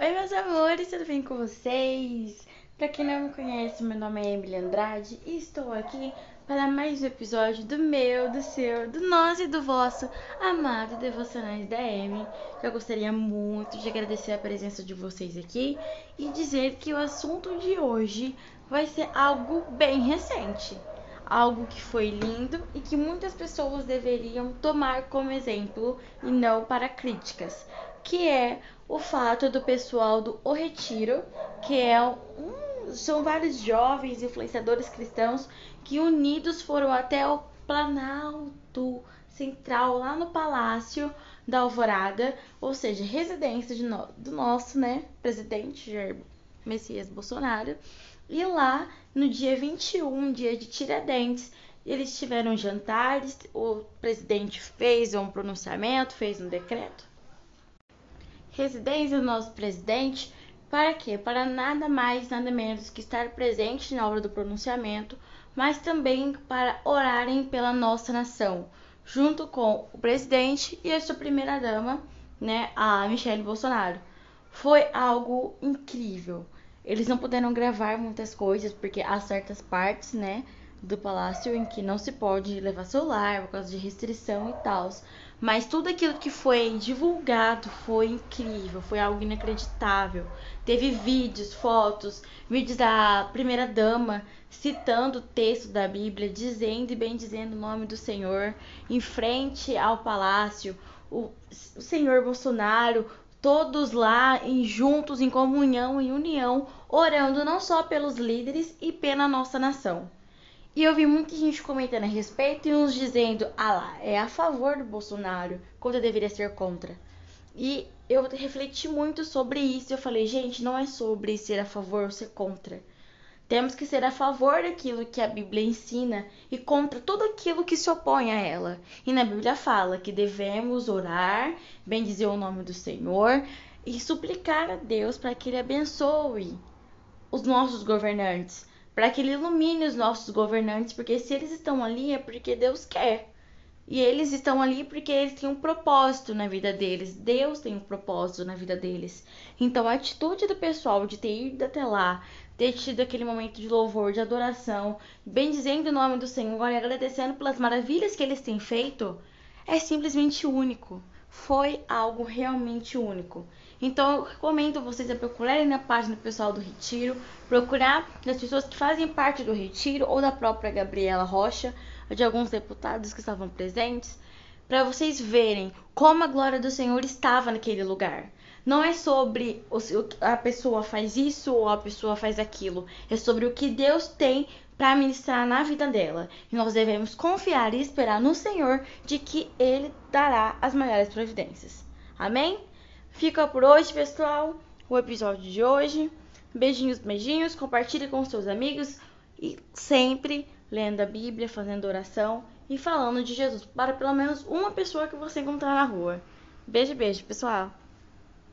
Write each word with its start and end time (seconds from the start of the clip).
Oi, 0.00 0.12
meus 0.12 0.32
amores, 0.32 0.90
tudo 0.90 1.04
bem 1.04 1.20
com 1.20 1.38
vocês? 1.38 2.46
Para 2.78 2.86
quem 2.86 3.04
não 3.04 3.22
me 3.22 3.34
conhece, 3.34 3.82
meu 3.82 3.98
nome 3.98 4.20
é 4.20 4.34
Emily 4.34 4.54
Andrade 4.54 5.18
e 5.26 5.36
estou 5.36 5.72
aqui 5.72 6.12
para 6.46 6.68
mais 6.68 7.02
um 7.02 7.06
episódio 7.06 7.64
do 7.64 7.76
meu, 7.76 8.30
do 8.30 8.40
seu, 8.40 8.88
do 8.88 9.00
nosso 9.08 9.42
e 9.42 9.48
do 9.48 9.60
vosso 9.60 10.08
amado 10.40 11.00
Devocionais 11.00 11.68
da 11.68 11.78
Amy. 11.78 12.24
Eu 12.62 12.70
gostaria 12.70 13.10
muito 13.10 13.76
de 13.76 13.88
agradecer 13.88 14.30
a 14.30 14.38
presença 14.38 14.84
de 14.84 14.94
vocês 14.94 15.36
aqui 15.36 15.76
e 16.16 16.28
dizer 16.28 16.76
que 16.76 16.94
o 16.94 16.96
assunto 16.96 17.58
de 17.58 17.76
hoje 17.76 18.36
vai 18.70 18.86
ser 18.86 19.08
algo 19.12 19.62
bem 19.72 20.02
recente. 20.02 20.78
Algo 21.26 21.66
que 21.66 21.82
foi 21.82 22.10
lindo 22.10 22.64
e 22.72 22.80
que 22.80 22.96
muitas 22.96 23.34
pessoas 23.34 23.84
deveriam 23.84 24.52
tomar 24.62 25.08
como 25.08 25.32
exemplo 25.32 25.98
e 26.22 26.30
não 26.30 26.64
para 26.64 26.88
críticas, 26.88 27.66
que 28.04 28.26
é 28.28 28.62
o 28.88 28.98
fato 28.98 29.50
do 29.50 29.60
pessoal 29.60 30.22
do 30.22 30.40
O 30.42 30.54
Retiro, 30.54 31.22
que 31.60 31.78
é 31.78 32.00
um, 32.02 32.94
são 32.94 33.22
vários 33.22 33.60
jovens 33.60 34.22
influenciadores 34.22 34.88
cristãos 34.88 35.46
que 35.84 36.00
unidos 36.00 36.62
foram 36.62 36.90
até 36.90 37.28
o 37.28 37.42
Planalto 37.66 39.02
Central, 39.28 39.98
lá 39.98 40.16
no 40.16 40.30
Palácio 40.30 41.14
da 41.46 41.60
Alvorada, 41.60 42.34
ou 42.60 42.72
seja, 42.72 43.04
residência 43.04 43.76
no, 43.86 44.08
do 44.16 44.30
nosso 44.30 44.78
né, 44.78 45.04
presidente 45.20 45.92
Jair 45.92 46.16
Messias 46.64 47.08
Bolsonaro. 47.08 47.76
E 48.26 48.44
lá, 48.44 48.88
no 49.14 49.28
dia 49.28 49.54
21, 49.54 50.32
dia 50.32 50.56
de 50.56 50.66
Tiradentes, 50.66 51.52
eles 51.84 52.18
tiveram 52.18 52.56
jantares, 52.56 53.38
o 53.54 53.84
presidente 54.00 54.60
fez 54.60 55.14
um 55.14 55.30
pronunciamento, 55.30 56.14
fez 56.14 56.40
um 56.40 56.48
decreto 56.48 57.08
residência 58.62 59.18
do 59.18 59.24
nosso 59.24 59.52
presidente, 59.52 60.34
para 60.68 60.92
quê? 60.92 61.16
Para 61.16 61.46
nada 61.46 61.88
mais, 61.88 62.28
nada 62.28 62.50
menos 62.50 62.90
que 62.90 63.00
estar 63.00 63.30
presente 63.30 63.94
na 63.94 64.06
hora 64.06 64.20
do 64.20 64.28
pronunciamento, 64.28 65.16
mas 65.54 65.78
também 65.78 66.32
para 66.32 66.80
orarem 66.84 67.44
pela 67.44 67.72
nossa 67.72 68.12
nação, 68.12 68.68
junto 69.04 69.46
com 69.46 69.88
o 69.92 69.98
presidente 69.98 70.78
e 70.84 70.92
a 70.92 71.00
sua 71.00 71.14
primeira 71.14 71.58
dama, 71.58 72.02
né, 72.40 72.70
a 72.76 73.08
Michelle 73.08 73.42
Bolsonaro. 73.42 74.00
Foi 74.50 74.86
algo 74.92 75.54
incrível. 75.62 76.44
Eles 76.84 77.08
não 77.08 77.16
puderam 77.16 77.52
gravar 77.52 77.96
muitas 77.96 78.34
coisas 78.34 78.72
porque 78.72 79.00
há 79.00 79.20
certas 79.20 79.62
partes, 79.62 80.12
né, 80.12 80.44
do 80.82 80.96
palácio 80.96 81.54
em 81.54 81.64
que 81.64 81.82
não 81.82 81.98
se 81.98 82.12
pode 82.12 82.60
levar 82.60 82.84
celular 82.84 83.42
por 83.42 83.52
causa 83.52 83.70
de 83.70 83.76
restrição 83.76 84.50
e 84.50 84.52
tal. 84.62 84.90
Mas 85.40 85.66
tudo 85.66 85.88
aquilo 85.88 86.14
que 86.14 86.30
foi 86.30 86.76
divulgado 86.78 87.68
foi 87.68 88.06
incrível, 88.06 88.80
foi 88.82 88.98
algo 88.98 89.22
inacreditável. 89.22 90.26
Teve 90.64 90.90
vídeos, 90.90 91.54
fotos, 91.54 92.22
vídeos 92.48 92.76
da 92.76 93.28
primeira 93.32 93.66
dama 93.66 94.22
citando 94.50 95.18
o 95.18 95.22
texto 95.22 95.68
da 95.68 95.86
Bíblia, 95.86 96.28
dizendo 96.28 96.92
e 96.92 96.96
bem 96.96 97.16
dizendo 97.16 97.54
o 97.54 97.60
nome 97.60 97.86
do 97.86 97.96
Senhor 97.96 98.54
em 98.88 99.00
frente 99.00 99.76
ao 99.76 99.98
palácio. 99.98 100.76
O, 101.10 101.30
o 101.76 101.80
Senhor 101.80 102.24
Bolsonaro, 102.24 103.06
todos 103.40 103.92
lá 103.92 104.40
em, 104.44 104.64
juntos 104.64 105.20
em 105.20 105.30
comunhão, 105.30 106.00
em 106.00 106.12
união, 106.12 106.66
orando 106.88 107.44
não 107.44 107.60
só 107.60 107.82
pelos 107.82 108.16
líderes 108.16 108.76
e 108.80 108.92
pela 108.92 109.28
nossa 109.28 109.58
nação. 109.58 110.10
E 110.78 110.84
eu 110.84 110.94
vi 110.94 111.06
muita 111.06 111.34
gente 111.34 111.60
comentando 111.60 112.04
a 112.04 112.06
respeito 112.06 112.68
e 112.68 112.72
uns 112.72 112.94
dizendo, 112.94 113.48
ah 113.56 113.72
lá, 113.74 113.98
é 114.00 114.16
a 114.16 114.28
favor 114.28 114.76
do 114.76 114.84
Bolsonaro, 114.84 115.60
quando 115.80 116.00
deveria 116.00 116.28
ser 116.28 116.54
contra. 116.54 116.96
E 117.56 117.88
eu 118.08 118.22
refleti 118.28 118.86
muito 118.86 119.24
sobre 119.24 119.58
isso. 119.58 119.92
Eu 119.92 119.98
falei, 119.98 120.24
gente, 120.28 120.62
não 120.62 120.78
é 120.78 120.86
sobre 120.86 121.36
ser 121.36 121.58
a 121.58 121.64
favor 121.64 122.04
ou 122.04 122.10
ser 122.12 122.28
contra. 122.28 122.80
Temos 123.48 123.74
que 123.74 123.84
ser 123.84 124.04
a 124.04 124.12
favor 124.12 124.62
daquilo 124.62 125.04
que 125.04 125.20
a 125.20 125.26
Bíblia 125.26 125.64
ensina 125.64 126.24
e 126.48 126.56
contra 126.56 127.00
tudo 127.00 127.24
aquilo 127.24 127.64
que 127.64 127.76
se 127.76 127.90
opõe 127.90 128.30
a 128.30 128.40
ela. 128.40 128.80
E 129.04 129.12
na 129.12 129.24
Bíblia 129.24 129.56
fala 129.56 129.98
que 129.98 130.12
devemos 130.12 130.88
orar, 130.88 131.56
bendizer 131.84 132.28
o 132.28 132.36
nome 132.36 132.62
do 132.62 132.72
Senhor 132.72 133.44
e 133.84 133.98
suplicar 133.98 134.70
a 134.70 134.76
Deus 134.76 135.18
para 135.18 135.34
que 135.34 135.50
Ele 135.50 135.58
abençoe 135.58 136.56
os 137.32 137.42
nossos 137.42 137.82
governantes 137.82 138.68
para 138.98 139.10
que 139.10 139.20
ele 139.20 139.30
ilumine 139.30 139.84
os 139.84 139.94
nossos 139.94 140.28
governantes, 140.30 140.92
porque 140.92 141.20
se 141.20 141.32
eles 141.32 141.52
estão 141.52 141.84
ali 141.84 142.12
é 142.12 142.18
porque 142.18 142.56
Deus 142.56 142.84
quer. 142.84 143.32
E 143.86 144.00
eles 144.00 144.32
estão 144.32 144.60
ali 144.60 144.82
porque 144.82 145.12
eles 145.12 145.34
têm 145.34 145.48
um 145.48 145.54
propósito 145.54 146.34
na 146.34 146.48
vida 146.48 146.72
deles. 146.72 147.14
Deus 147.14 147.60
tem 147.60 147.76
um 147.76 147.78
propósito 147.78 148.44
na 148.44 148.56
vida 148.56 148.74
deles. 148.74 149.24
Então 149.60 149.86
a 149.86 149.92
atitude 149.92 150.48
do 150.48 150.56
pessoal 150.56 151.06
de 151.06 151.16
ter 151.16 151.46
ido 151.46 151.64
até 151.64 151.84
lá, 151.84 152.24
ter 152.56 152.72
tido 152.72 152.98
aquele 152.98 153.24
momento 153.24 153.60
de 153.60 153.68
louvor, 153.68 154.12
de 154.12 154.18
adoração, 154.18 154.98
bendizendo 155.24 155.90
o 155.90 155.92
nome 155.92 156.16
do 156.16 156.26
Senhor 156.26 156.68
e 156.68 156.76
agradecendo 156.76 157.34
pelas 157.34 157.56
maravilhas 157.56 158.16
que 158.16 158.22
eles 158.24 158.40
têm 158.40 158.58
feito, 158.58 159.16
é 159.64 159.78
simplesmente 159.78 160.44
único. 160.44 161.00
Foi 161.28 161.84
algo 161.88 162.22
realmente 162.22 162.96
único. 162.96 163.46
Então 163.80 164.16
eu 164.16 164.22
recomendo 164.24 164.80
vocês 164.80 165.10
a 165.10 165.14
procurarem 165.14 165.66
na 165.66 165.78
página 165.78 166.16
pessoal 166.16 166.52
do 166.52 166.60
Retiro, 166.60 167.16
procurar 167.48 168.08
nas 168.26 168.40
pessoas 168.40 168.64
que 168.64 168.76
fazem 168.76 169.06
parte 169.06 169.44
do 169.44 169.52
Retiro 169.52 170.06
ou 170.08 170.20
da 170.20 170.32
própria 170.32 170.70
Gabriela 170.70 171.22
Rocha, 171.22 171.74
de 172.10 172.24
alguns 172.24 172.50
deputados 172.50 173.12
que 173.12 173.20
estavam 173.20 173.48
presentes, 173.48 174.18
para 174.68 174.84
vocês 174.84 175.18
verem 175.18 175.72
como 175.94 176.22
a 176.22 176.26
glória 176.26 176.60
do 176.60 176.70
Senhor 176.70 177.02
estava 177.04 177.50
naquele 177.50 177.82
lugar. 177.82 178.30
Não 178.64 178.84
é 178.84 178.92
sobre 178.92 179.64
a 180.20 180.36
pessoa 180.36 180.82
faz 180.82 181.16
isso 181.16 181.54
ou 181.54 181.68
a 181.68 181.78
pessoa 181.78 182.14
faz 182.14 182.38
aquilo, 182.38 182.86
é 183.08 183.16
sobre 183.16 183.46
o 183.46 183.52
que 183.52 183.68
Deus 183.68 184.08
tem 184.08 184.46
para 184.76 184.94
ministrar 184.94 185.46
na 185.46 185.62
vida 185.62 185.88
dela. 185.88 186.28
E 186.52 186.54
nós 186.54 186.74
devemos 186.74 187.14
confiar 187.14 187.72
e 187.72 187.80
esperar 187.80 188.20
no 188.20 188.34
Senhor 188.34 188.84
de 189.06 189.18
que 189.18 189.50
Ele 189.58 189.92
dará 190.12 190.56
as 190.60 190.74
maiores 190.74 191.08
providências. 191.08 191.82
Amém? 192.18 192.60
Fica 193.10 193.46
por 193.48 193.64
hoje, 193.64 193.92
pessoal, 193.92 194.60
o 194.88 194.98
episódio 194.98 195.50
de 195.50 195.64
hoje. 195.64 196.12
Beijinhos, 196.54 196.98
beijinhos. 196.98 197.54
Compartilhe 197.54 198.06
com 198.06 198.24
seus 198.24 198.46
amigos 198.46 198.98
e 199.40 199.58
sempre 199.72 200.46
lendo 200.70 201.00
a 201.00 201.06
Bíblia, 201.06 201.48
fazendo 201.48 201.86
oração 201.86 202.44
e 202.68 202.76
falando 202.76 203.22
de 203.22 203.34
Jesus 203.34 203.64
para 203.64 203.92
pelo 203.92 204.12
menos 204.12 204.44
uma 204.46 204.70
pessoa 204.70 205.08
que 205.08 205.16
você 205.16 205.40
encontrar 205.40 205.74
na 205.74 205.84
rua. 205.84 206.20
Beijo, 206.66 206.94
beijo, 206.94 207.24
pessoal. 207.24 207.72